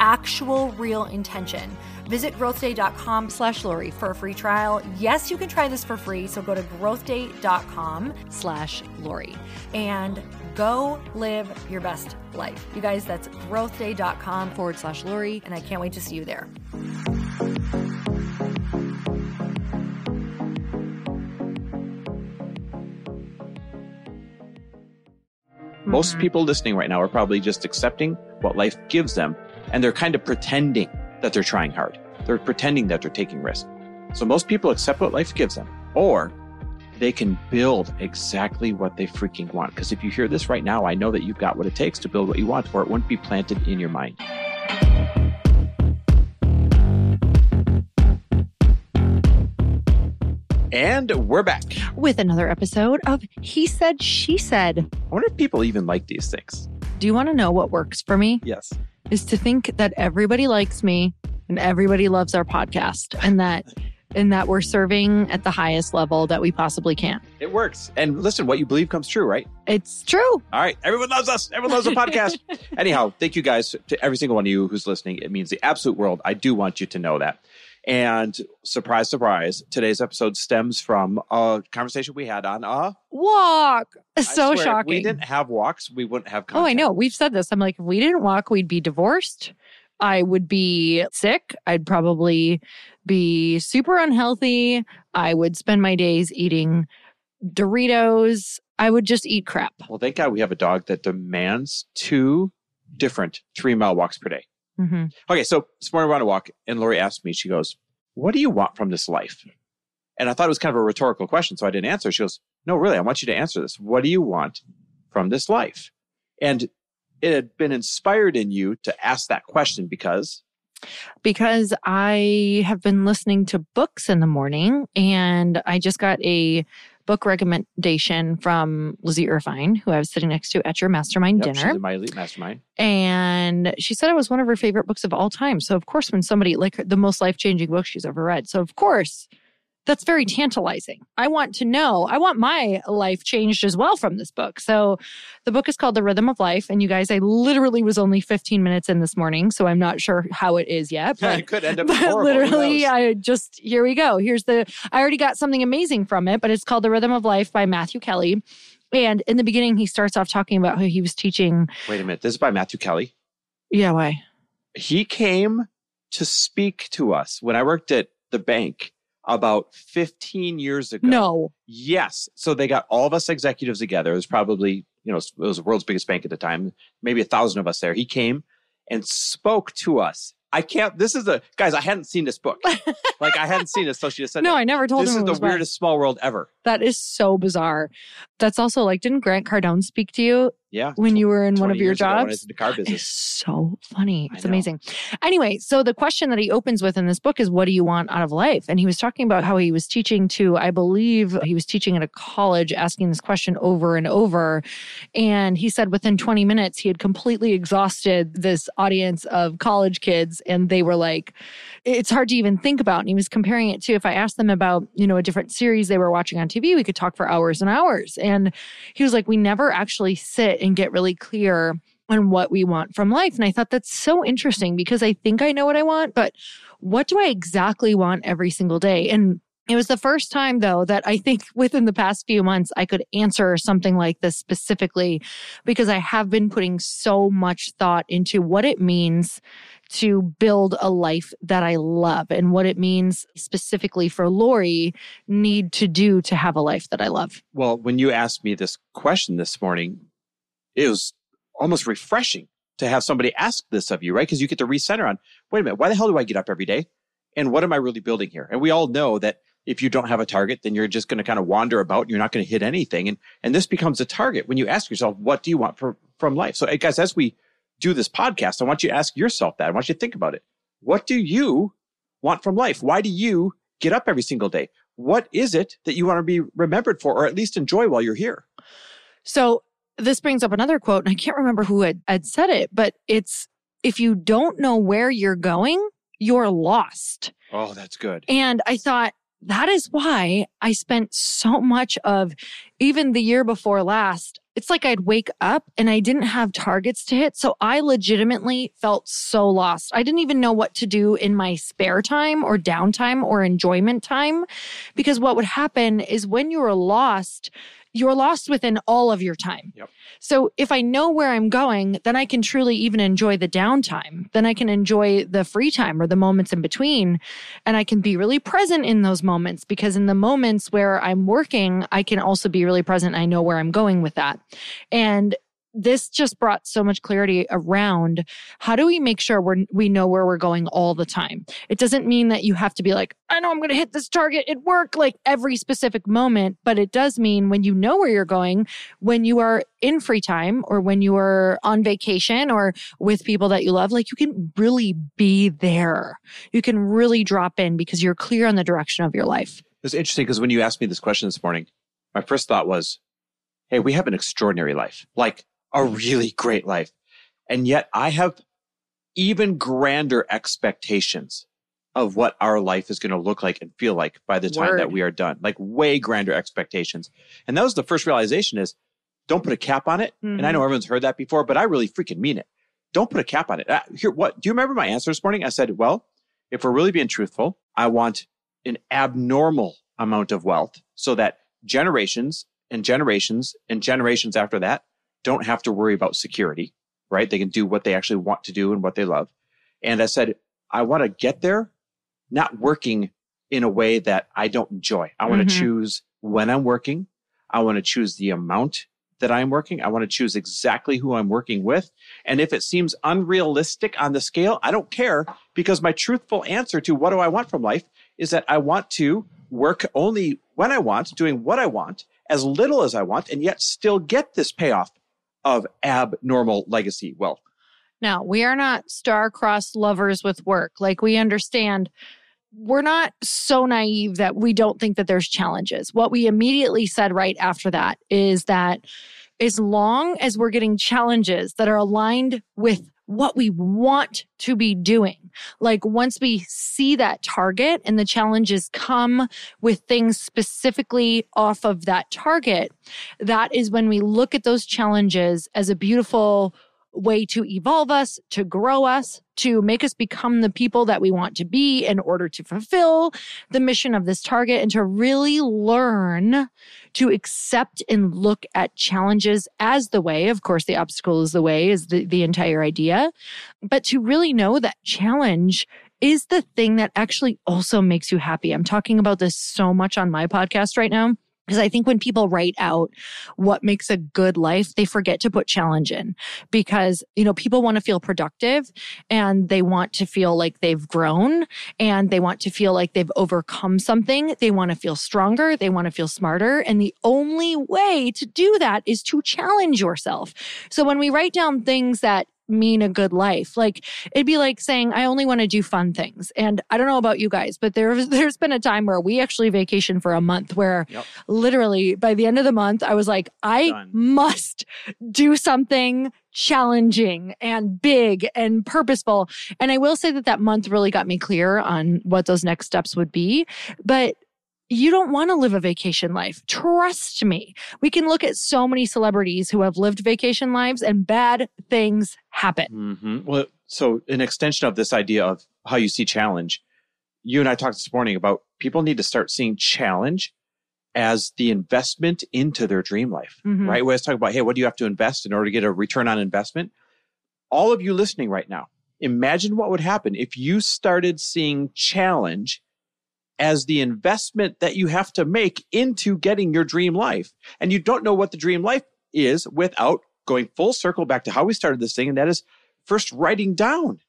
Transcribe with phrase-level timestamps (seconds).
[0.00, 1.76] actual real intention.
[2.08, 4.82] Visit growthday.com slash Lori for a free trial.
[4.98, 6.26] Yes, you can try this for free.
[6.26, 9.36] So go to growthday.com slash Lori
[9.74, 10.20] and
[10.56, 12.66] go live your best life.
[12.74, 15.40] You guys, that's growthday.com forward slash Lori.
[15.44, 16.48] And I can't wait to see you there.
[25.86, 29.34] Most people listening right now are probably just accepting what life gives them
[29.72, 30.88] and they're kind of pretending
[31.22, 31.98] that they're trying hard.
[32.26, 33.68] They're pretending that they're taking risks.
[34.14, 36.32] So most people accept what life gives them or
[36.98, 39.74] they can build exactly what they freaking want.
[39.74, 41.98] Because if you hear this right now, I know that you've got what it takes
[42.00, 44.16] to build what you want or it wouldn't be planted in your mind.
[50.72, 51.64] And we're back
[51.96, 54.86] with another episode of He Said, She Said.
[54.92, 56.68] I wonder if people even like these things.
[56.98, 58.40] Do you want to know what works for me?
[58.44, 58.72] Yes.
[59.10, 61.14] Is to think that everybody likes me
[61.48, 63.66] and everybody loves our podcast and that
[64.14, 67.20] and that we're serving at the highest level that we possibly can.
[67.38, 67.92] It works.
[67.96, 69.46] And listen, what you believe comes true, right?
[69.66, 70.42] It's true.
[70.52, 70.76] All right.
[70.82, 71.50] Everyone loves us.
[71.52, 72.38] Everyone loves the podcast.
[72.78, 75.18] Anyhow, thank you guys to every single one of you who's listening.
[75.18, 76.20] It means the absolute world.
[76.24, 77.38] I do want you to know that.
[77.90, 83.88] And surprise, surprise, today's episode stems from a conversation we had on a walk.
[84.20, 84.88] So shocking.
[84.88, 86.62] we didn't have walks, we wouldn't have content.
[86.62, 86.92] Oh, I know.
[86.92, 87.50] We've said this.
[87.50, 89.54] I'm like, if we didn't walk, we'd be divorced.
[89.98, 91.54] I would be sick.
[91.66, 92.60] I'd probably
[93.06, 94.84] be super unhealthy.
[95.14, 96.86] I would spend my days eating
[97.44, 98.60] Doritos.
[98.78, 99.74] I would just eat crap.
[99.88, 102.52] Well, thank God we have a dog that demands two
[102.96, 104.44] different three mile walks per day.
[104.80, 105.04] Mm-hmm.
[105.28, 107.76] Okay, so this morning we're on a walk, and Lori asked me, she goes,
[108.14, 109.44] What do you want from this life?
[110.18, 112.10] And I thought it was kind of a rhetorical question, so I didn't answer.
[112.10, 113.78] She goes, No, really, I want you to answer this.
[113.78, 114.62] What do you want
[115.10, 115.90] from this life?
[116.40, 116.68] And
[117.20, 120.42] it had been inspired in you to ask that question because
[121.22, 126.64] because I have been listening to books in the morning and I just got a
[127.10, 131.54] book recommendation from Lizzie Irvine, who I was sitting next to at your mastermind yep,
[131.54, 131.72] dinner.
[131.72, 132.60] She's my elite mastermind.
[132.78, 135.58] And she said it was one of her favorite books of all time.
[135.58, 138.48] So, of course, when somebody, like the most life changing book she's ever read.
[138.48, 139.26] So, of course,
[139.86, 141.00] that's very tantalizing.
[141.16, 144.60] I want to know, I want my life changed as well from this book.
[144.60, 144.98] So
[145.44, 146.66] the book is called The Rhythm of Life.
[146.68, 149.50] And you guys, I literally was only 15 minutes in this morning.
[149.50, 151.18] So I'm not sure how it is yet.
[151.20, 152.22] But, it could end up horrible.
[152.24, 154.18] literally, I just, here we go.
[154.18, 157.24] Here's the, I already got something amazing from it, but it's called The Rhythm of
[157.24, 158.42] Life by Matthew Kelly.
[158.92, 161.68] And in the beginning, he starts off talking about how he was teaching.
[161.88, 162.20] Wait a minute.
[162.20, 163.14] This is by Matthew Kelly.
[163.70, 164.22] Yeah, why?
[164.74, 165.68] He came
[166.12, 168.92] to speak to us when I worked at the bank
[169.26, 171.06] about 15 years ago.
[171.06, 171.52] No.
[171.66, 172.28] Yes.
[172.34, 174.12] So they got all of us executives together.
[174.12, 176.72] It was probably, you know, it was the world's biggest bank at the time,
[177.02, 177.94] maybe a thousand of us there.
[177.94, 178.44] He came
[178.90, 180.96] and spoke to us I can't.
[180.98, 181.74] This is a guys.
[181.74, 182.58] I hadn't seen this book.
[183.20, 185.24] like I hadn't seen it, so she just said, "No, I never told this him."
[185.24, 186.50] This is the weirdest small world ever.
[186.64, 187.90] That is so bizarre.
[188.38, 190.50] That's also like, didn't Grant Cardone speak to you?
[190.70, 190.92] Yeah.
[190.94, 192.42] When you were in one of your jobs?
[192.42, 193.02] the car business.
[193.02, 194.30] It's so funny.
[194.34, 194.80] It's amazing.
[195.22, 197.82] Anyway, so the question that he opens with in this book is, what do you
[197.82, 198.66] want out of life?
[198.68, 201.96] And he was talking about how he was teaching to, I believe he was teaching
[201.96, 204.62] at a college, asking this question over and over.
[205.14, 210.40] And he said within 20 minutes, he had completely exhausted this audience of college kids.
[210.46, 211.32] And they were like,
[211.84, 213.00] it's hard to even think about.
[213.00, 215.50] And he was comparing it to if I asked them about, you know, a different
[215.50, 218.18] series they were watching on TV, we could talk for hours and hours.
[218.18, 218.52] And
[218.94, 221.74] he was like, we never actually sit and get really clear
[222.08, 223.36] on what we want from life.
[223.36, 226.32] And I thought that's so interesting because I think I know what I want, but
[226.80, 229.08] what do I exactly want every single day?
[229.08, 229.40] And
[229.70, 232.84] it was the first time, though, that I think within the past few months, I
[232.86, 235.22] could answer something like this specifically
[235.64, 239.40] because I have been putting so much thought into what it means
[239.90, 244.94] to build a life that I love and what it means specifically for Lori
[245.28, 247.42] need to do to have a life that I love.
[247.54, 250.00] Well, when you asked me this question this morning,
[250.80, 251.12] it was
[251.54, 252.48] almost refreshing
[252.78, 254.26] to have somebody ask this of you, right?
[254.26, 255.18] Because you get to recenter on,
[255.52, 256.86] wait a minute, why the hell do I get up every day?
[257.36, 258.48] And what am I really building here?
[258.50, 261.18] And we all know that if you don't have a target, then you're just going
[261.18, 263.08] to kind of wander about and you're not going to hit anything.
[263.08, 265.98] And, and this becomes a target when you ask yourself, what do you want for,
[266.18, 266.56] from life?
[266.56, 267.36] So guys, as we
[267.78, 269.68] do this podcast, I want you to ask yourself that.
[269.68, 270.42] I want you to think about it.
[270.80, 271.74] What do you
[272.22, 272.82] want from life?
[272.82, 274.70] Why do you get up every single day?
[274.96, 278.00] What is it that you want to be remembered for or at least enjoy while
[278.00, 278.46] you're here?
[279.24, 279.62] So
[280.00, 282.94] this brings up another quote, and I can't remember who had, had said it, but
[283.08, 283.48] it's
[283.82, 285.88] if you don't know where you're going,
[286.18, 287.32] you're lost.
[287.52, 288.24] Oh, that's good.
[288.28, 292.34] And I thought, that is why I spent so much of
[292.78, 294.38] even the year before last.
[294.54, 297.36] It's like I'd wake up and I didn't have targets to hit.
[297.36, 299.92] So I legitimately felt so lost.
[299.94, 304.02] I didn't even know what to do in my spare time or downtime or enjoyment
[304.02, 304.44] time.
[304.94, 307.50] Because what would happen is when you were lost,
[307.92, 309.72] you're lost within all of your time.
[309.74, 309.90] Yep.
[310.20, 314.30] So if I know where I'm going, then I can truly even enjoy the downtime.
[314.32, 317.18] Then I can enjoy the free time or the moments in between.
[317.66, 321.26] And I can be really present in those moments because in the moments where I'm
[321.26, 323.16] working, I can also be really present.
[323.16, 324.38] I know where I'm going with that.
[324.92, 325.34] And
[325.74, 328.24] this just brought so much clarity around
[328.58, 331.44] how do we make sure we we know where we're going all the time.
[331.68, 333.92] It doesn't mean that you have to be like, I know I'm going to hit
[333.92, 337.98] this target at work like every specific moment, but it does mean when you know
[337.98, 338.66] where you're going,
[338.98, 343.48] when you are in free time or when you are on vacation or with people
[343.48, 346.18] that you love, like you can really be there.
[346.52, 349.62] You can really drop in because you're clear on the direction of your life.
[349.82, 351.66] It's interesting because when you asked me this question this morning,
[352.14, 352.98] my first thought was,
[353.68, 355.06] Hey, we have an extraordinary life.
[355.14, 356.92] Like a really great life.
[357.48, 358.40] And yet I have
[359.16, 361.46] even grander expectations
[361.94, 364.70] of what our life is going to look like and feel like by the time
[364.70, 364.80] Word.
[364.80, 365.38] that we are done.
[365.42, 367.10] Like way grander expectations.
[367.46, 368.74] And that was the first realization is
[369.26, 370.14] don't put a cap on it.
[370.24, 370.38] Mm-hmm.
[370.38, 370.64] And I know mm-hmm.
[370.64, 372.46] everyone's heard that before, but I really freaking mean it.
[372.92, 373.68] Don't put a cap on it.
[373.68, 375.44] Uh, here, what do you remember my answer this morning?
[375.44, 376.06] I said, well,
[376.50, 378.26] if we're really being truthful, I want
[378.64, 384.84] an abnormal amount of wealth so that generations and generations and generations after that
[385.24, 386.72] don't have to worry about security,
[387.10, 387.28] right?
[387.28, 389.28] They can do what they actually want to do and what they love.
[389.82, 390.36] And I said,
[390.70, 391.70] I want to get there,
[392.30, 393.10] not working
[393.50, 395.12] in a way that I don't enjoy.
[395.18, 395.60] I want to mm-hmm.
[395.60, 397.06] choose when I'm working.
[397.50, 398.86] I want to choose the amount
[399.18, 399.82] that I'm working.
[399.82, 401.90] I want to choose exactly who I'm working with.
[402.24, 406.80] And if it seems unrealistic on the scale, I don't care because my truthful answer
[406.82, 407.84] to what do I want from life
[408.18, 412.44] is that I want to work only when I want, doing what I want, as
[412.44, 414.90] little as I want, and yet still get this payoff
[415.44, 417.40] of abnormal legacy wealth.
[418.02, 420.72] Now, we are not star-crossed lovers with work.
[420.80, 421.90] Like we understand
[422.56, 425.94] we're not so naive that we don't think that there's challenges.
[425.94, 428.80] What we immediately said right after that is that
[429.40, 434.72] as long as we're getting challenges that are aligned with what we want to be
[434.72, 435.16] doing.
[435.58, 439.28] Like once we see that target and the challenges come
[439.60, 442.70] with things specifically off of that target,
[443.18, 446.54] that is when we look at those challenges as a beautiful
[446.92, 451.10] way to evolve us, to grow us, to make us become the people that we
[451.10, 453.12] want to be in order to fulfill
[453.50, 456.48] the mission of this target and to really learn
[456.92, 460.28] to accept and look at challenges as the way.
[460.28, 463.10] Of course, the obstacle is the way, is the, the entire idea,
[463.62, 465.66] but to really know that challenge
[466.00, 468.52] is the thing that actually also makes you happy.
[468.52, 471.14] I'm talking about this so much on my podcast right now
[471.50, 472.92] because I think when people write out
[473.34, 476.14] what makes a good life, they forget to put challenge in
[476.52, 478.70] because, you know, people want to feel productive
[479.10, 481.46] and they want to feel like they've grown
[481.80, 484.36] and they want to feel like they've overcome something.
[484.38, 485.56] They want to feel stronger.
[485.56, 486.60] They want to feel smarter.
[486.60, 490.32] And the only way to do that is to challenge yourself.
[490.70, 493.56] So when we write down things that mean a good life.
[493.56, 496.32] Like it'd be like saying, I only want to do fun things.
[496.36, 499.20] And I don't know about you guys, but there's there's been a time where we
[499.20, 501.04] actually vacation for a month where yep.
[501.28, 503.90] literally by the end of the month, I was like, I Done.
[503.92, 504.64] must
[505.10, 509.28] do something challenging and big and purposeful.
[509.58, 512.66] And I will say that that month really got me clear on what those next
[512.66, 513.46] steps would be.
[513.84, 514.14] But
[514.70, 516.46] you don't want to live a vacation life.
[516.46, 517.54] Trust me.
[517.80, 522.16] We can look at so many celebrities who have lived vacation lives and bad things
[522.30, 522.68] happen.
[522.72, 523.24] Mm-hmm.
[523.24, 526.62] Well, so an extension of this idea of how you see challenge,
[527.24, 530.32] you and I talked this morning about people need to start seeing challenge
[530.94, 533.68] as the investment into their dream life, mm-hmm.
[533.68, 533.84] right?
[533.84, 535.64] We always talk about, hey, what do you have to invest in order to get
[535.64, 536.70] a return on investment?
[537.50, 538.68] All of you listening right now,
[539.00, 542.62] imagine what would happen if you started seeing challenge
[543.40, 547.32] as the investment that you have to make into getting your dream life.
[547.58, 548.82] And you don't know what the dream life
[549.12, 552.08] is without going full circle back to how we started this thing.
[552.08, 552.44] And that is
[552.84, 554.00] first writing down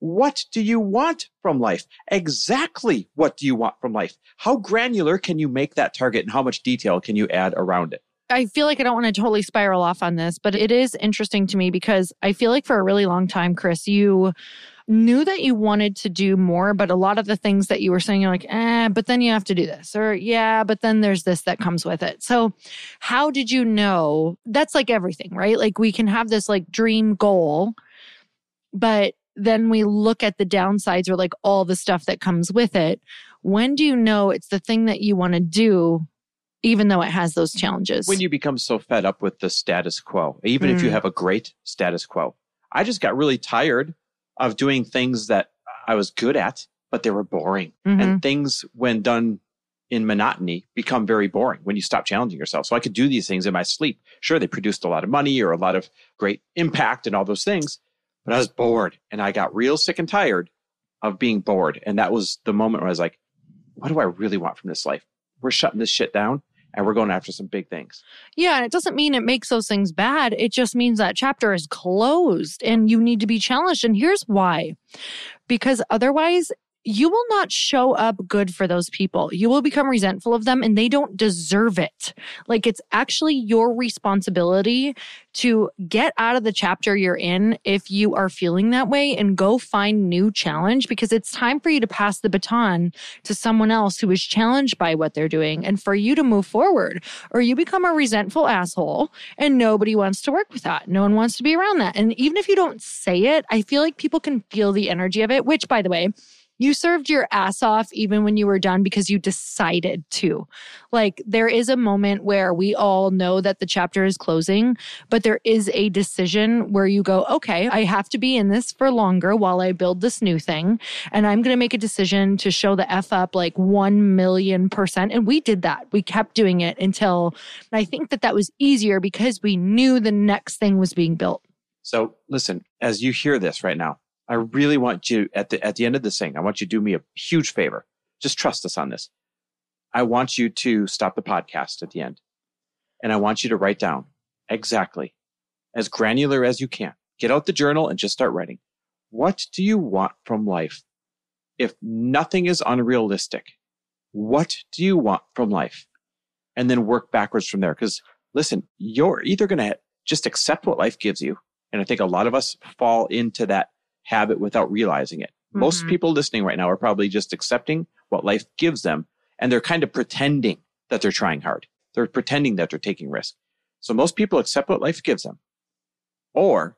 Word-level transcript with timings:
what 0.00 0.44
do 0.52 0.62
you 0.62 0.78
want 0.78 1.28
from 1.42 1.58
life? 1.58 1.84
Exactly 2.10 3.08
what 3.16 3.36
do 3.36 3.46
you 3.46 3.56
want 3.56 3.74
from 3.80 3.92
life? 3.92 4.16
How 4.36 4.56
granular 4.56 5.18
can 5.18 5.40
you 5.40 5.48
make 5.48 5.74
that 5.74 5.92
target 5.92 6.22
and 6.22 6.32
how 6.32 6.42
much 6.42 6.62
detail 6.62 7.00
can 7.00 7.16
you 7.16 7.26
add 7.28 7.52
around 7.56 7.92
it? 7.92 8.02
I 8.30 8.46
feel 8.46 8.66
like 8.66 8.78
I 8.80 8.82
don't 8.82 8.94
want 8.94 9.06
to 9.06 9.20
totally 9.20 9.42
spiral 9.42 9.82
off 9.82 10.02
on 10.02 10.16
this, 10.16 10.38
but 10.38 10.54
it 10.54 10.70
is 10.70 10.94
interesting 10.96 11.46
to 11.48 11.56
me 11.56 11.70
because 11.70 12.12
I 12.22 12.32
feel 12.32 12.50
like 12.50 12.66
for 12.66 12.78
a 12.78 12.82
really 12.82 13.06
long 13.06 13.26
time, 13.26 13.54
Chris, 13.54 13.88
you 13.88 14.32
knew 14.86 15.24
that 15.24 15.42
you 15.42 15.54
wanted 15.54 15.94
to 15.96 16.08
do 16.08 16.36
more, 16.36 16.74
but 16.74 16.90
a 16.90 16.94
lot 16.94 17.18
of 17.18 17.26
the 17.26 17.36
things 17.36 17.66
that 17.68 17.82
you 17.82 17.90
were 17.90 18.00
saying, 18.00 18.22
you're 18.22 18.30
like, 18.30 18.46
eh, 18.48 18.88
but 18.88 19.06
then 19.06 19.20
you 19.20 19.30
have 19.32 19.44
to 19.44 19.54
do 19.54 19.66
this, 19.66 19.94
or 19.94 20.14
yeah, 20.14 20.64
but 20.64 20.80
then 20.80 21.00
there's 21.00 21.24
this 21.24 21.42
that 21.42 21.58
comes 21.58 21.84
with 21.84 22.02
it. 22.02 22.22
So, 22.22 22.52
how 23.00 23.30
did 23.30 23.50
you 23.50 23.64
know? 23.64 24.38
That's 24.46 24.74
like 24.74 24.90
everything, 24.90 25.30
right? 25.34 25.58
Like, 25.58 25.78
we 25.78 25.92
can 25.92 26.06
have 26.06 26.28
this 26.28 26.48
like 26.48 26.70
dream 26.70 27.14
goal, 27.14 27.74
but 28.72 29.14
then 29.36 29.68
we 29.70 29.84
look 29.84 30.22
at 30.22 30.38
the 30.38 30.46
downsides 30.46 31.08
or 31.08 31.16
like 31.16 31.32
all 31.42 31.64
the 31.64 31.76
stuff 31.76 32.06
that 32.06 32.20
comes 32.20 32.50
with 32.50 32.74
it. 32.74 33.00
When 33.42 33.74
do 33.74 33.84
you 33.84 33.94
know 33.94 34.30
it's 34.30 34.48
the 34.48 34.58
thing 34.58 34.86
that 34.86 35.00
you 35.00 35.16
want 35.16 35.34
to 35.34 35.40
do 35.40 36.06
even 36.62 36.88
though 36.88 37.02
it 37.02 37.10
has 37.10 37.34
those 37.34 37.52
challenges. 37.52 38.08
When 38.08 38.20
you 38.20 38.28
become 38.28 38.58
so 38.58 38.78
fed 38.78 39.04
up 39.04 39.22
with 39.22 39.38
the 39.40 39.50
status 39.50 40.00
quo, 40.00 40.40
even 40.44 40.70
mm. 40.70 40.74
if 40.74 40.82
you 40.82 40.88
mm. 40.88 40.92
have 40.92 41.04
a 41.04 41.10
great 41.10 41.54
status 41.64 42.06
quo. 42.06 42.34
I 42.72 42.84
just 42.84 43.00
got 43.00 43.16
really 43.16 43.38
tired 43.38 43.94
of 44.36 44.56
doing 44.56 44.84
things 44.84 45.28
that 45.28 45.50
I 45.86 45.94
was 45.94 46.10
good 46.10 46.36
at, 46.36 46.66
but 46.90 47.02
they 47.02 47.10
were 47.10 47.24
boring. 47.24 47.72
Mm-hmm. 47.86 48.00
And 48.00 48.22
things, 48.22 48.64
when 48.74 49.02
done 49.02 49.40
in 49.90 50.06
monotony, 50.06 50.66
become 50.74 51.06
very 51.06 51.28
boring 51.28 51.60
when 51.64 51.76
you 51.76 51.82
stop 51.82 52.04
challenging 52.04 52.38
yourself. 52.38 52.66
So 52.66 52.76
I 52.76 52.80
could 52.80 52.92
do 52.92 53.08
these 53.08 53.26
things 53.26 53.46
in 53.46 53.54
my 53.54 53.62
sleep. 53.62 54.00
Sure, 54.20 54.38
they 54.38 54.46
produced 54.46 54.84
a 54.84 54.88
lot 54.88 55.02
of 55.04 55.10
money 55.10 55.40
or 55.40 55.52
a 55.52 55.56
lot 55.56 55.76
of 55.76 55.88
great 56.18 56.42
impact 56.56 57.06
and 57.06 57.16
all 57.16 57.24
those 57.24 57.44
things, 57.44 57.78
but 58.24 58.34
I 58.34 58.38
was 58.38 58.48
bored 58.48 58.98
and 59.10 59.22
I 59.22 59.32
got 59.32 59.54
real 59.54 59.78
sick 59.78 59.98
and 59.98 60.08
tired 60.08 60.50
of 61.00 61.18
being 61.18 61.40
bored. 61.40 61.80
And 61.86 61.98
that 61.98 62.12
was 62.12 62.38
the 62.44 62.52
moment 62.52 62.82
where 62.82 62.88
I 62.88 62.90
was 62.90 62.98
like, 62.98 63.18
what 63.74 63.88
do 63.88 63.98
I 63.98 64.04
really 64.04 64.36
want 64.36 64.58
from 64.58 64.68
this 64.68 64.84
life? 64.84 65.06
We're 65.40 65.52
shutting 65.52 65.78
this 65.78 65.88
shit 65.88 66.12
down 66.12 66.42
and 66.74 66.86
we're 66.86 66.94
going 66.94 67.10
after 67.10 67.32
some 67.32 67.46
big 67.46 67.68
things. 67.68 68.02
Yeah, 68.36 68.56
and 68.56 68.64
it 68.64 68.72
doesn't 68.72 68.96
mean 68.96 69.14
it 69.14 69.24
makes 69.24 69.48
those 69.48 69.66
things 69.66 69.92
bad. 69.92 70.34
It 70.38 70.52
just 70.52 70.74
means 70.74 70.98
that 70.98 71.16
chapter 71.16 71.52
is 71.52 71.66
closed 71.66 72.62
and 72.62 72.90
you 72.90 73.00
need 73.00 73.20
to 73.20 73.26
be 73.26 73.38
challenged. 73.38 73.84
And 73.84 73.96
here's 73.96 74.22
why 74.22 74.74
because 75.48 75.82
otherwise, 75.90 76.52
you 76.88 77.10
will 77.10 77.24
not 77.28 77.52
show 77.52 77.92
up 77.92 78.16
good 78.26 78.54
for 78.54 78.66
those 78.66 78.88
people. 78.88 79.28
You 79.30 79.50
will 79.50 79.60
become 79.60 79.90
resentful 79.90 80.32
of 80.32 80.46
them 80.46 80.62
and 80.62 80.76
they 80.76 80.88
don't 80.88 81.18
deserve 81.18 81.78
it. 81.78 82.14
Like 82.46 82.66
it's 82.66 82.80
actually 82.92 83.34
your 83.34 83.74
responsibility 83.74 84.96
to 85.34 85.68
get 85.86 86.14
out 86.16 86.34
of 86.34 86.44
the 86.44 86.52
chapter 86.52 86.96
you're 86.96 87.14
in 87.14 87.58
if 87.64 87.90
you 87.90 88.14
are 88.14 88.30
feeling 88.30 88.70
that 88.70 88.88
way 88.88 89.14
and 89.14 89.36
go 89.36 89.58
find 89.58 90.08
new 90.08 90.32
challenge 90.32 90.88
because 90.88 91.12
it's 91.12 91.30
time 91.30 91.60
for 91.60 91.68
you 91.68 91.78
to 91.78 91.86
pass 91.86 92.20
the 92.20 92.30
baton 92.30 92.90
to 93.22 93.34
someone 93.34 93.70
else 93.70 93.98
who 93.98 94.10
is 94.10 94.22
challenged 94.22 94.78
by 94.78 94.94
what 94.94 95.12
they're 95.12 95.28
doing 95.28 95.66
and 95.66 95.82
for 95.82 95.94
you 95.94 96.14
to 96.14 96.24
move 96.24 96.46
forward 96.46 97.04
or 97.32 97.42
you 97.42 97.54
become 97.54 97.84
a 97.84 97.92
resentful 97.92 98.48
asshole 98.48 99.12
and 99.36 99.58
nobody 99.58 99.94
wants 99.94 100.22
to 100.22 100.32
work 100.32 100.50
with 100.50 100.62
that. 100.62 100.88
No 100.88 101.02
one 101.02 101.14
wants 101.14 101.36
to 101.36 101.42
be 101.42 101.54
around 101.54 101.80
that. 101.80 101.96
And 101.96 102.18
even 102.18 102.38
if 102.38 102.48
you 102.48 102.56
don't 102.56 102.80
say 102.80 103.36
it, 103.36 103.44
I 103.50 103.60
feel 103.60 103.82
like 103.82 103.98
people 103.98 104.20
can 104.20 104.40
feel 104.50 104.72
the 104.72 104.88
energy 104.88 105.20
of 105.20 105.30
it, 105.30 105.44
which 105.44 105.68
by 105.68 105.82
the 105.82 105.90
way, 105.90 106.08
you 106.58 106.74
served 106.74 107.08
your 107.08 107.26
ass 107.30 107.62
off 107.62 107.92
even 107.92 108.24
when 108.24 108.36
you 108.36 108.46
were 108.46 108.58
done 108.58 108.82
because 108.82 109.08
you 109.08 109.18
decided 109.18 110.04
to. 110.10 110.46
Like 110.92 111.22
there 111.26 111.48
is 111.48 111.68
a 111.68 111.76
moment 111.76 112.24
where 112.24 112.52
we 112.52 112.74
all 112.74 113.10
know 113.10 113.40
that 113.40 113.60
the 113.60 113.66
chapter 113.66 114.04
is 114.04 114.16
closing, 114.16 114.76
but 115.08 115.22
there 115.22 115.40
is 115.44 115.70
a 115.72 115.88
decision 115.88 116.72
where 116.72 116.86
you 116.86 117.02
go, 117.02 117.24
okay, 117.30 117.68
I 117.68 117.84
have 117.84 118.08
to 118.10 118.18
be 118.18 118.36
in 118.36 118.48
this 118.48 118.72
for 118.72 118.90
longer 118.90 119.36
while 119.36 119.60
I 119.60 119.72
build 119.72 120.00
this 120.00 120.20
new 120.20 120.38
thing. 120.38 120.80
And 121.12 121.26
I'm 121.26 121.42
going 121.42 121.54
to 121.54 121.58
make 121.58 121.74
a 121.74 121.78
decision 121.78 122.36
to 122.38 122.50
show 122.50 122.74
the 122.74 122.90
F 122.90 123.12
up 123.12 123.34
like 123.34 123.56
1 123.58 124.16
million 124.16 124.68
percent. 124.68 125.12
And 125.12 125.26
we 125.26 125.40
did 125.40 125.62
that. 125.62 125.86
We 125.92 126.02
kept 126.02 126.34
doing 126.34 126.60
it 126.60 126.78
until 126.78 127.34
I 127.72 127.84
think 127.84 128.10
that 128.10 128.22
that 128.22 128.34
was 128.34 128.50
easier 128.58 129.00
because 129.00 129.42
we 129.42 129.56
knew 129.56 130.00
the 130.00 130.12
next 130.12 130.56
thing 130.56 130.78
was 130.78 130.92
being 130.92 131.14
built. 131.14 131.42
So 131.82 132.14
listen, 132.28 132.64
as 132.80 133.02
you 133.02 133.12
hear 133.12 133.38
this 133.38 133.62
right 133.64 133.76
now, 133.76 133.98
I 134.28 134.34
really 134.34 134.76
want 134.76 135.08
you 135.08 135.28
at 135.34 135.48
the 135.50 135.64
at 135.64 135.76
the 135.76 135.86
end 135.86 135.96
of 135.96 136.02
this 136.02 136.18
thing, 136.18 136.36
I 136.36 136.40
want 136.40 136.60
you 136.60 136.66
to 136.66 136.76
do 136.76 136.80
me 136.80 136.94
a 136.94 137.00
huge 137.14 137.52
favor. 137.52 137.86
Just 138.20 138.38
trust 138.38 138.64
us 138.64 138.76
on 138.76 138.90
this. 138.90 139.10
I 139.94 140.02
want 140.02 140.36
you 140.36 140.50
to 140.50 140.86
stop 140.86 141.14
the 141.14 141.22
podcast 141.22 141.82
at 141.82 141.90
the 141.90 142.00
end. 142.00 142.20
And 143.02 143.12
I 143.12 143.16
want 143.16 143.42
you 143.42 143.50
to 143.50 143.56
write 143.56 143.78
down 143.78 144.06
exactly 144.48 145.14
as 145.74 145.88
granular 145.88 146.44
as 146.44 146.60
you 146.60 146.68
can. 146.68 146.94
Get 147.18 147.30
out 147.30 147.46
the 147.46 147.52
journal 147.52 147.88
and 147.88 147.98
just 147.98 148.12
start 148.12 148.32
writing. 148.32 148.58
What 149.10 149.46
do 149.52 149.62
you 149.62 149.78
want 149.78 150.12
from 150.24 150.46
life? 150.46 150.82
If 151.58 151.74
nothing 151.80 152.46
is 152.46 152.62
unrealistic, 152.64 153.46
what 154.12 154.56
do 154.72 154.84
you 154.84 154.96
want 154.96 155.22
from 155.34 155.48
life? 155.50 155.86
And 156.56 156.68
then 156.68 156.86
work 156.86 157.10
backwards 157.10 157.48
from 157.48 157.60
there. 157.60 157.74
Because 157.74 158.02
listen, 158.34 158.64
you're 158.78 159.22
either 159.22 159.46
going 159.46 159.58
to 159.58 159.78
just 160.04 160.26
accept 160.26 160.66
what 160.66 160.78
life 160.78 160.98
gives 160.98 161.20
you. 161.20 161.38
And 161.72 161.80
I 161.80 161.84
think 161.84 162.00
a 162.00 162.06
lot 162.06 162.26
of 162.26 162.34
us 162.34 162.56
fall 162.78 163.06
into 163.06 163.46
that 163.46 163.68
habit 164.08 164.40
without 164.40 164.70
realizing 164.70 165.20
it. 165.20 165.30
Mm-hmm. 165.30 165.60
Most 165.60 165.86
people 165.86 166.12
listening 166.12 166.44
right 166.44 166.56
now 166.56 166.68
are 166.68 166.76
probably 166.76 167.08
just 167.08 167.32
accepting 167.32 167.86
what 168.08 168.24
life 168.24 168.44
gives 168.56 168.82
them 168.82 169.06
and 169.38 169.52
they're 169.52 169.60
kind 169.60 169.82
of 169.82 169.92
pretending 169.92 170.58
that 170.88 171.02
they're 171.02 171.12
trying 171.12 171.42
hard. 171.42 171.66
They're 171.94 172.06
pretending 172.06 172.56
that 172.56 172.70
they're 172.70 172.78
taking 172.78 173.10
risk. 173.10 173.34
So 173.80 173.92
most 173.92 174.16
people 174.16 174.38
accept 174.38 174.68
what 174.68 174.80
life 174.80 175.02
gives 175.02 175.22
them 175.22 175.38
or 176.34 176.76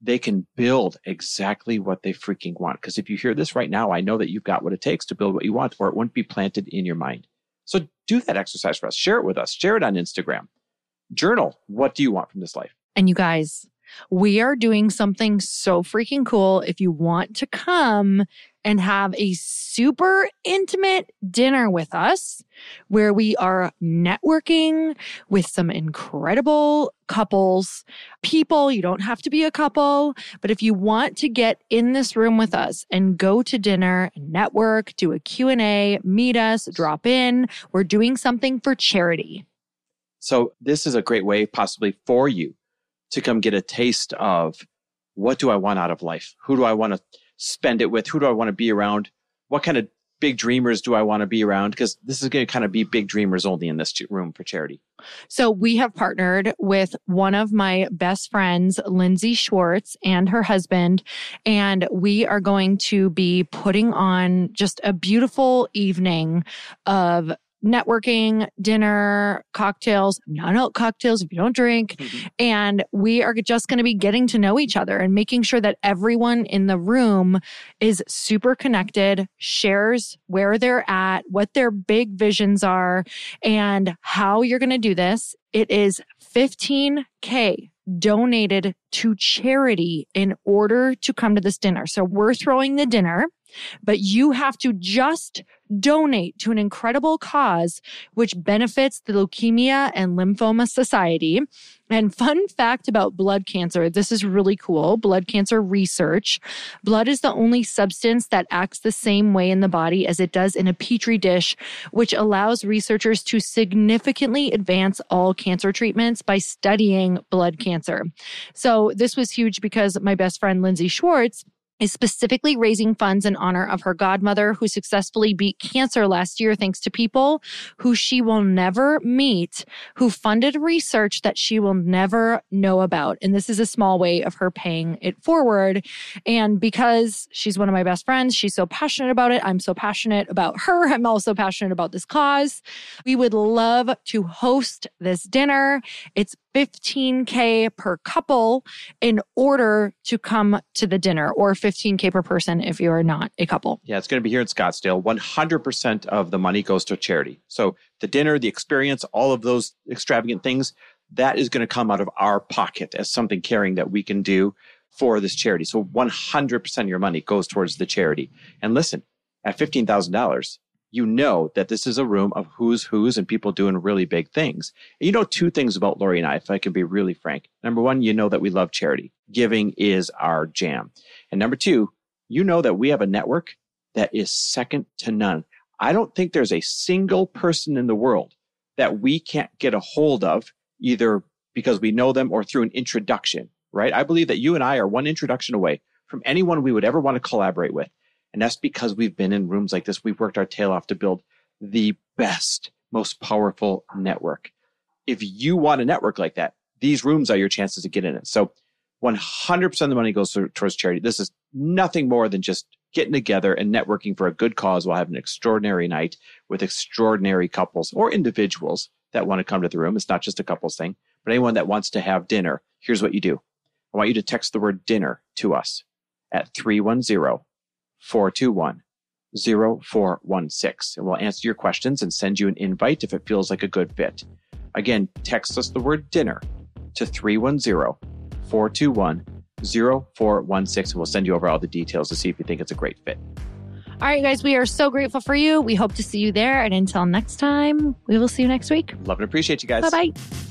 they 0.00 0.18
can 0.18 0.46
build 0.56 0.98
exactly 1.06 1.78
what 1.78 2.02
they 2.02 2.12
freaking 2.12 2.58
want. 2.60 2.80
Because 2.80 2.98
if 2.98 3.08
you 3.08 3.16
hear 3.16 3.34
this 3.34 3.54
right 3.54 3.70
now, 3.70 3.90
I 3.90 4.00
know 4.00 4.18
that 4.18 4.30
you've 4.30 4.44
got 4.44 4.62
what 4.62 4.72
it 4.72 4.80
takes 4.80 5.06
to 5.06 5.14
build 5.14 5.32
what 5.32 5.44
you 5.44 5.52
want, 5.52 5.76
or 5.78 5.88
it 5.88 5.96
wouldn't 5.96 6.12
be 6.12 6.22
planted 6.22 6.68
in 6.68 6.84
your 6.84 6.94
mind. 6.94 7.26
So 7.64 7.88
do 8.06 8.20
that 8.22 8.36
exercise 8.36 8.78
for 8.78 8.86
us. 8.86 8.94
Share 8.94 9.16
it 9.16 9.24
with 9.24 9.38
us. 9.38 9.52
Share 9.52 9.76
it 9.76 9.82
on 9.82 9.94
Instagram. 9.94 10.48
Journal. 11.12 11.58
What 11.68 11.94
do 11.94 12.02
you 12.02 12.12
want 12.12 12.30
from 12.30 12.40
this 12.40 12.54
life? 12.54 12.74
And 12.96 13.08
you 13.08 13.14
guys, 13.14 13.66
we 14.10 14.40
are 14.40 14.56
doing 14.56 14.90
something 14.90 15.40
so 15.40 15.82
freaking 15.82 16.24
cool. 16.24 16.60
If 16.60 16.80
you 16.80 16.90
want 16.90 17.36
to 17.36 17.46
come 17.46 18.24
and 18.64 18.80
have 18.80 19.14
a 19.18 19.34
super 19.34 20.28
intimate 20.42 21.10
dinner 21.30 21.68
with 21.68 21.94
us 21.94 22.42
where 22.88 23.12
we 23.12 23.36
are 23.36 23.70
networking 23.82 24.96
with 25.28 25.46
some 25.46 25.70
incredible 25.70 26.94
couples, 27.06 27.84
people. 28.22 28.72
You 28.72 28.80
don't 28.80 29.02
have 29.02 29.20
to 29.22 29.30
be 29.30 29.44
a 29.44 29.50
couple, 29.50 30.14
but 30.40 30.50
if 30.50 30.62
you 30.62 30.72
want 30.72 31.18
to 31.18 31.28
get 31.28 31.60
in 31.68 31.92
this 31.92 32.16
room 32.16 32.38
with 32.38 32.54
us 32.54 32.86
and 32.90 33.18
go 33.18 33.42
to 33.42 33.58
dinner, 33.58 34.10
network, 34.16 34.96
do 34.96 35.12
a 35.12 35.18
Q&A, 35.18 35.98
meet 36.02 36.36
us, 36.36 36.66
drop 36.72 37.06
in, 37.06 37.48
we're 37.72 37.84
doing 37.84 38.16
something 38.16 38.60
for 38.60 38.74
charity. 38.74 39.44
So 40.20 40.54
this 40.62 40.86
is 40.86 40.94
a 40.94 41.02
great 41.02 41.26
way 41.26 41.44
possibly 41.44 41.98
for 42.06 42.28
you 42.28 42.54
to 43.14 43.20
come 43.20 43.40
get 43.40 43.54
a 43.54 43.62
taste 43.62 44.12
of 44.14 44.60
what 45.14 45.38
do 45.38 45.50
I 45.50 45.56
want 45.56 45.78
out 45.78 45.90
of 45.90 46.02
life? 46.02 46.34
Who 46.44 46.56
do 46.56 46.64
I 46.64 46.72
want 46.72 46.94
to 46.94 47.00
spend 47.36 47.80
it 47.80 47.90
with? 47.90 48.06
Who 48.08 48.20
do 48.20 48.26
I 48.26 48.32
want 48.32 48.48
to 48.48 48.52
be 48.52 48.72
around? 48.72 49.10
What 49.48 49.62
kind 49.62 49.76
of 49.76 49.88
big 50.20 50.38
dreamers 50.38 50.80
do 50.80 50.94
I 50.94 51.02
want 51.02 51.20
to 51.20 51.26
be 51.26 51.44
around? 51.44 51.70
Because 51.70 51.98
this 52.02 52.22
is 52.22 52.28
going 52.28 52.46
to 52.46 52.50
kind 52.52 52.64
of 52.64 52.72
be 52.72 52.84
big 52.84 53.08
dreamers 53.08 53.44
only 53.44 53.68
in 53.68 53.76
this 53.76 53.92
room 54.10 54.32
for 54.32 54.42
charity. 54.42 54.80
So 55.28 55.50
we 55.50 55.76
have 55.76 55.94
partnered 55.94 56.54
with 56.58 56.96
one 57.06 57.34
of 57.34 57.52
my 57.52 57.88
best 57.90 58.30
friends, 58.30 58.80
Lindsay 58.86 59.34
Schwartz, 59.34 59.96
and 60.02 60.28
her 60.30 60.42
husband, 60.42 61.02
and 61.44 61.86
we 61.92 62.26
are 62.26 62.40
going 62.40 62.78
to 62.78 63.10
be 63.10 63.44
putting 63.44 63.92
on 63.92 64.48
just 64.52 64.80
a 64.82 64.92
beautiful 64.92 65.68
evening 65.74 66.44
of 66.86 67.32
networking, 67.64 68.48
dinner, 68.60 69.44
cocktails, 69.52 70.20
non 70.26 70.56
alcoholic 70.56 70.74
cocktails 70.74 71.22
if 71.22 71.32
you 71.32 71.38
don't 71.38 71.54
drink. 71.54 71.96
Mm-hmm. 71.96 72.26
And 72.38 72.84
we 72.92 73.22
are 73.22 73.34
just 73.34 73.68
going 73.68 73.78
to 73.78 73.84
be 73.84 73.94
getting 73.94 74.26
to 74.28 74.38
know 74.38 74.58
each 74.58 74.76
other 74.76 74.98
and 74.98 75.14
making 75.14 75.42
sure 75.42 75.60
that 75.60 75.78
everyone 75.82 76.46
in 76.46 76.66
the 76.66 76.78
room 76.78 77.40
is 77.80 78.02
super 78.06 78.54
connected, 78.54 79.26
shares 79.38 80.16
where 80.26 80.58
they're 80.58 80.88
at, 80.88 81.24
what 81.28 81.54
their 81.54 81.70
big 81.70 82.12
visions 82.12 82.62
are, 82.62 83.04
and 83.42 83.96
how 84.00 84.42
you're 84.42 84.58
going 84.58 84.70
to 84.70 84.78
do 84.78 84.94
this. 84.94 85.34
It 85.52 85.70
is 85.70 86.00
15K 86.34 87.70
donated 87.98 88.74
to 88.92 89.14
charity 89.16 90.08
in 90.14 90.34
order 90.44 90.94
to 90.94 91.12
come 91.12 91.34
to 91.34 91.40
this 91.40 91.58
dinner. 91.58 91.86
So 91.86 92.04
we're 92.04 92.34
throwing 92.34 92.76
the 92.76 92.86
dinner, 92.86 93.26
but 93.82 94.00
you 94.00 94.32
have 94.32 94.56
to 94.58 94.72
just 94.72 95.42
donate 95.80 96.38
to 96.38 96.52
an 96.52 96.58
incredible 96.58 97.18
cause 97.18 97.80
which 98.14 98.34
benefits 98.36 99.00
the 99.00 99.12
Leukemia 99.12 99.90
and 99.94 100.18
Lymphoma 100.18 100.68
Society. 100.68 101.40
And 101.90 102.14
fun 102.14 102.48
fact 102.48 102.88
about 102.88 103.16
blood 103.16 103.46
cancer 103.46 103.90
this 103.90 104.10
is 104.10 104.24
really 104.24 104.56
cool 104.56 104.96
blood 104.96 105.26
cancer 105.26 105.62
research. 105.62 106.40
Blood 106.82 107.08
is 107.08 107.20
the 107.20 107.32
only 107.32 107.62
substance 107.62 108.28
that 108.28 108.46
acts 108.50 108.80
the 108.80 108.92
same 108.92 109.34
way 109.34 109.50
in 109.50 109.60
the 109.60 109.68
body 109.68 110.06
as 110.06 110.18
it 110.18 110.32
does 110.32 110.56
in 110.56 110.66
a 110.66 110.74
petri 110.74 111.18
dish, 111.18 111.56
which 111.92 112.12
allows 112.12 112.64
researchers 112.64 113.22
to 113.24 113.38
significantly 113.38 114.50
advance 114.52 115.00
all 115.10 115.34
cancer 115.34 115.72
treatments 115.72 116.22
by 116.22 116.38
studying 116.38 117.18
blood 117.30 117.58
cancer. 117.58 118.04
So, 118.54 118.92
this 118.94 119.16
was 119.16 119.30
huge 119.30 119.60
because 119.60 120.00
my 120.00 120.14
best 120.14 120.40
friend, 120.40 120.62
Lindsay 120.62 120.88
Schwartz, 120.88 121.44
is 121.80 121.92
specifically 121.92 122.56
raising 122.56 122.94
funds 122.94 123.26
in 123.26 123.36
honor 123.36 123.66
of 123.66 123.82
her 123.82 123.94
godmother 123.94 124.54
who 124.54 124.68
successfully 124.68 125.34
beat 125.34 125.58
cancer 125.58 126.06
last 126.06 126.40
year 126.40 126.54
thanks 126.54 126.80
to 126.80 126.90
people 126.90 127.42
who 127.78 127.94
she 127.94 128.22
will 128.22 128.42
never 128.42 129.00
meet, 129.00 129.64
who 129.96 130.08
funded 130.08 130.54
research 130.56 131.22
that 131.22 131.36
she 131.36 131.58
will 131.58 131.74
never 131.74 132.40
know 132.50 132.80
about. 132.80 133.18
And 133.20 133.34
this 133.34 133.50
is 133.50 133.58
a 133.58 133.66
small 133.66 133.98
way 133.98 134.22
of 134.22 134.34
her 134.34 134.50
paying 134.50 134.98
it 135.02 135.20
forward. 135.22 135.84
And 136.24 136.60
because 136.60 137.28
she's 137.32 137.58
one 137.58 137.68
of 137.68 137.72
my 137.72 137.82
best 137.82 138.04
friends, 138.04 138.34
she's 138.34 138.54
so 138.54 138.66
passionate 138.66 139.10
about 139.10 139.32
it. 139.32 139.42
I'm 139.44 139.60
so 139.60 139.74
passionate 139.74 140.28
about 140.30 140.60
her. 140.60 140.88
I'm 140.92 141.06
also 141.06 141.34
passionate 141.34 141.72
about 141.72 141.92
this 141.92 142.04
cause. 142.04 142.62
We 143.04 143.16
would 143.16 143.34
love 143.34 143.90
to 144.06 144.22
host 144.22 144.86
this 145.00 145.24
dinner. 145.24 145.82
It's 146.14 146.36
15K 146.54 147.74
per 147.76 147.96
couple 147.98 148.64
in 149.00 149.20
order 149.34 149.92
to 150.04 150.18
come 150.18 150.60
to 150.74 150.86
the 150.86 150.98
dinner, 150.98 151.30
or 151.32 151.54
15K 151.54 152.12
per 152.12 152.22
person 152.22 152.62
if 152.62 152.80
you 152.80 152.90
are 152.90 153.02
not 153.02 153.32
a 153.38 153.46
couple. 153.46 153.80
Yeah, 153.84 153.98
it's 153.98 154.06
going 154.06 154.20
to 154.20 154.24
be 154.24 154.30
here 154.30 154.40
in 154.40 154.46
Scottsdale. 154.46 155.02
100% 155.02 156.06
of 156.06 156.30
the 156.30 156.38
money 156.38 156.62
goes 156.62 156.84
to 156.86 156.96
charity. 156.96 157.40
So 157.48 157.76
the 158.00 158.06
dinner, 158.06 158.38
the 158.38 158.48
experience, 158.48 159.04
all 159.12 159.32
of 159.32 159.42
those 159.42 159.74
extravagant 159.90 160.42
things, 160.42 160.72
that 161.12 161.38
is 161.38 161.48
going 161.48 161.60
to 161.60 161.66
come 161.66 161.90
out 161.90 162.00
of 162.00 162.08
our 162.16 162.40
pocket 162.40 162.94
as 162.94 163.10
something 163.10 163.40
caring 163.40 163.74
that 163.74 163.90
we 163.90 164.02
can 164.02 164.22
do 164.22 164.54
for 164.90 165.20
this 165.20 165.34
charity. 165.34 165.64
So 165.64 165.84
100% 165.84 166.78
of 166.78 166.88
your 166.88 166.98
money 166.98 167.20
goes 167.20 167.46
towards 167.46 167.76
the 167.76 167.86
charity. 167.86 168.30
And 168.62 168.74
listen, 168.74 169.02
at 169.44 169.58
$15,000, 169.58 170.58
you 170.94 171.04
know 171.04 171.50
that 171.56 171.66
this 171.66 171.88
is 171.88 171.98
a 171.98 172.06
room 172.06 172.32
of 172.36 172.46
who's 172.56 172.84
who's 172.84 173.18
and 173.18 173.26
people 173.26 173.50
doing 173.50 173.82
really 173.82 174.04
big 174.04 174.30
things. 174.30 174.72
And 175.00 175.06
you 175.06 175.12
know 175.12 175.24
two 175.24 175.50
things 175.50 175.76
about 175.76 176.00
Lori 176.00 176.20
and 176.20 176.26
I, 176.26 176.36
if 176.36 176.50
I 176.50 176.58
can 176.58 176.72
be 176.72 176.84
really 176.84 177.14
frank. 177.14 177.48
Number 177.64 177.82
one, 177.82 178.00
you 178.00 178.14
know 178.14 178.28
that 178.28 178.40
we 178.40 178.48
love 178.48 178.70
charity. 178.70 179.12
Giving 179.32 179.74
is 179.76 180.08
our 180.10 180.46
jam. 180.46 180.92
And 181.32 181.40
number 181.40 181.56
two, 181.56 181.90
you 182.28 182.44
know 182.44 182.62
that 182.62 182.78
we 182.78 182.90
have 182.90 183.00
a 183.00 183.08
network 183.08 183.56
that 183.96 184.14
is 184.14 184.30
second 184.30 184.86
to 184.98 185.10
none. 185.10 185.44
I 185.80 185.92
don't 185.92 186.14
think 186.14 186.32
there's 186.32 186.52
a 186.52 186.60
single 186.60 187.26
person 187.26 187.76
in 187.76 187.88
the 187.88 187.96
world 187.96 188.34
that 188.76 189.00
we 189.00 189.18
can't 189.18 189.50
get 189.58 189.74
a 189.74 189.80
hold 189.80 190.22
of 190.22 190.52
either 190.80 191.24
because 191.54 191.80
we 191.80 191.90
know 191.90 192.12
them 192.12 192.30
or 192.32 192.44
through 192.44 192.62
an 192.62 192.70
introduction, 192.72 193.50
right? 193.72 193.92
I 193.92 194.04
believe 194.04 194.28
that 194.28 194.38
you 194.38 194.54
and 194.54 194.62
I 194.62 194.76
are 194.76 194.86
one 194.86 195.08
introduction 195.08 195.56
away 195.56 195.80
from 196.06 196.22
anyone 196.24 196.62
we 196.62 196.70
would 196.70 196.84
ever 196.84 197.00
want 197.00 197.16
to 197.16 197.20
collaborate 197.20 197.74
with. 197.74 197.88
And 198.34 198.42
that's 198.42 198.56
because 198.56 198.96
we've 198.96 199.16
been 199.16 199.32
in 199.32 199.48
rooms 199.48 199.72
like 199.72 199.84
this. 199.84 200.02
We've 200.02 200.18
worked 200.18 200.36
our 200.36 200.44
tail 200.44 200.72
off 200.72 200.88
to 200.88 200.96
build 200.96 201.22
the 201.60 201.96
best, 202.16 202.72
most 202.90 203.20
powerful 203.20 203.84
network. 203.96 204.50
If 205.06 205.20
you 205.22 205.56
want 205.56 205.80
a 205.80 205.84
network 205.84 206.18
like 206.18 206.34
that, 206.34 206.54
these 206.80 207.04
rooms 207.04 207.30
are 207.30 207.36
your 207.36 207.48
chances 207.48 207.84
to 207.84 207.88
get 207.88 208.04
in 208.04 208.16
it. 208.16 208.26
So 208.26 208.50
100% 209.04 209.82
of 209.82 209.88
the 209.88 209.94
money 209.94 210.10
goes 210.10 210.36
towards 210.54 210.74
charity. 210.74 211.00
This 211.00 211.20
is 211.20 211.30
nothing 211.52 212.08
more 212.08 212.28
than 212.28 212.42
just 212.42 212.66
getting 212.92 213.12
together 213.12 213.54
and 213.54 213.72
networking 213.72 214.18
for 214.18 214.26
a 214.26 214.34
good 214.34 214.56
cause 214.56 214.84
while 214.84 214.98
having 214.98 215.14
an 215.14 215.20
extraordinary 215.20 215.86
night 215.86 216.16
with 216.48 216.62
extraordinary 216.62 217.48
couples 217.48 217.92
or 217.92 218.12
individuals 218.12 218.90
that 219.12 219.28
want 219.28 219.38
to 219.38 219.44
come 219.44 219.62
to 219.62 219.68
the 219.68 219.78
room. 219.78 219.94
It's 219.94 220.08
not 220.08 220.22
just 220.22 220.40
a 220.40 220.44
couples 220.44 220.74
thing, 220.74 220.96
but 221.24 221.30
anyone 221.30 221.54
that 221.54 221.68
wants 221.68 221.90
to 221.90 222.00
have 222.00 222.26
dinner. 222.26 222.62
Here's 222.80 223.02
what 223.02 223.14
you 223.14 223.20
do. 223.20 223.40
I 223.92 223.98
want 223.98 224.08
you 224.08 224.14
to 224.14 224.22
text 224.22 224.52
the 224.52 224.58
word 224.58 224.84
dinner 224.84 225.22
to 225.36 225.54
us 225.54 225.84
at 226.32 226.52
310 226.54 227.38
421 228.04 228.82
0416. 229.36 231.00
And 231.00 231.06
we'll 231.06 231.16
answer 231.16 231.48
your 231.48 231.54
questions 231.54 232.02
and 232.02 232.12
send 232.12 232.38
you 232.38 232.48
an 232.48 232.54
invite 232.58 233.02
if 233.02 233.12
it 233.12 233.26
feels 233.26 233.50
like 233.50 233.62
a 233.62 233.68
good 233.68 233.92
fit. 233.96 234.24
Again, 234.74 235.08
text 235.22 235.56
us 235.58 235.70
the 235.70 235.80
word 235.80 236.08
dinner 236.10 236.40
to 236.94 237.06
310 237.06 237.72
421 238.48 239.24
0416 239.64 240.92
and 240.92 240.94
we'll 240.94 241.06
send 241.06 241.26
you 241.26 241.34
over 241.34 241.48
all 241.48 241.58
the 241.58 241.66
details 241.66 242.08
to 242.10 242.16
see 242.16 242.28
if 242.28 242.38
you 242.38 242.44
think 242.44 242.60
it's 242.60 242.72
a 242.72 242.74
great 242.74 242.98
fit. 243.04 243.18
All 244.00 244.08
right, 244.08 244.22
guys, 244.22 244.42
we 244.42 244.56
are 244.56 244.66
so 244.66 244.90
grateful 244.90 245.20
for 245.20 245.34
you. 245.34 245.60
We 245.60 245.74
hope 245.74 245.94
to 245.94 246.02
see 246.02 246.18
you 246.18 246.32
there. 246.32 246.62
And 246.62 246.74
until 246.74 247.06
next 247.06 247.36
time, 247.36 247.96
we 248.06 248.18
will 248.18 248.28
see 248.28 248.42
you 248.42 248.48
next 248.48 248.70
week. 248.70 248.92
Love 249.04 249.18
and 249.18 249.24
appreciate 249.24 249.62
you 249.62 249.68
guys. 249.68 249.90
Bye 249.90 250.10
bye. 250.10 250.50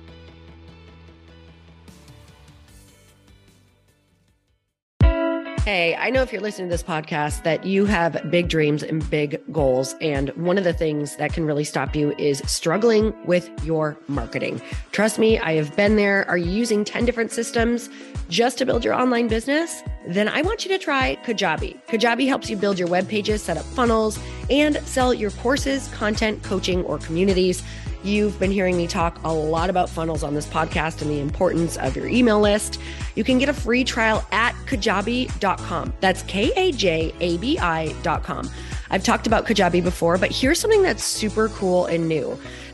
Hey, 5.63 5.95
I 5.95 6.09
know 6.09 6.23
if 6.23 6.33
you're 6.33 6.41
listening 6.41 6.69
to 6.69 6.73
this 6.73 6.81
podcast 6.81 7.43
that 7.43 7.63
you 7.65 7.85
have 7.85 8.31
big 8.31 8.49
dreams 8.49 8.81
and 8.81 9.07
big 9.11 9.39
goals. 9.51 9.93
And 10.01 10.29
one 10.29 10.57
of 10.57 10.63
the 10.63 10.73
things 10.73 11.17
that 11.17 11.33
can 11.33 11.45
really 11.45 11.65
stop 11.65 11.95
you 11.95 12.15
is 12.17 12.41
struggling 12.47 13.13
with 13.27 13.47
your 13.63 13.95
marketing. 14.07 14.59
Trust 14.91 15.19
me, 15.19 15.37
I 15.37 15.53
have 15.53 15.75
been 15.75 15.97
there. 15.97 16.27
Are 16.27 16.37
you 16.37 16.49
using 16.49 16.83
10 16.83 17.05
different 17.05 17.31
systems 17.31 17.91
just 18.27 18.57
to 18.57 18.65
build 18.65 18.83
your 18.83 18.95
online 18.95 19.27
business? 19.27 19.83
Then 20.05 20.27
I 20.27 20.41
want 20.41 20.65
you 20.65 20.69
to 20.69 20.77
try 20.77 21.17
Kajabi. 21.23 21.79
Kajabi 21.87 22.27
helps 22.27 22.49
you 22.49 22.57
build 22.57 22.79
your 22.79 22.87
web 22.87 23.07
pages, 23.07 23.43
set 23.43 23.57
up 23.57 23.65
funnels, 23.65 24.19
and 24.49 24.77
sell 24.85 25.13
your 25.13 25.31
courses, 25.31 25.87
content, 25.89 26.41
coaching, 26.43 26.83
or 26.85 26.97
communities. 26.97 27.63
You've 28.03 28.39
been 28.39 28.51
hearing 28.51 28.77
me 28.77 28.87
talk 28.87 29.23
a 29.23 29.31
lot 29.31 29.69
about 29.69 29.89
funnels 29.89 30.23
on 30.23 30.33
this 30.33 30.47
podcast 30.47 31.03
and 31.03 31.11
the 31.11 31.19
importance 31.19 31.77
of 31.77 31.95
your 31.95 32.07
email 32.07 32.39
list. 32.39 32.79
You 33.15 33.23
can 33.23 33.37
get 33.37 33.47
a 33.47 33.53
free 33.53 33.83
trial 33.83 34.25
at 34.31 34.53
kajabi.com. 34.65 35.93
That's 35.99 36.23
K 36.23 36.51
A 36.55 36.71
J 36.71 37.13
A 37.19 37.37
B 37.37 37.59
I.com. 37.59 38.49
I've 38.89 39.03
talked 39.03 39.25
about 39.25 39.45
Kajabi 39.45 39.81
before, 39.81 40.17
but 40.17 40.31
here's 40.31 40.59
something 40.59 40.83
that's 40.83 41.03
super 41.03 41.47
cool 41.49 41.85
and 41.85 42.09
new. 42.09 42.37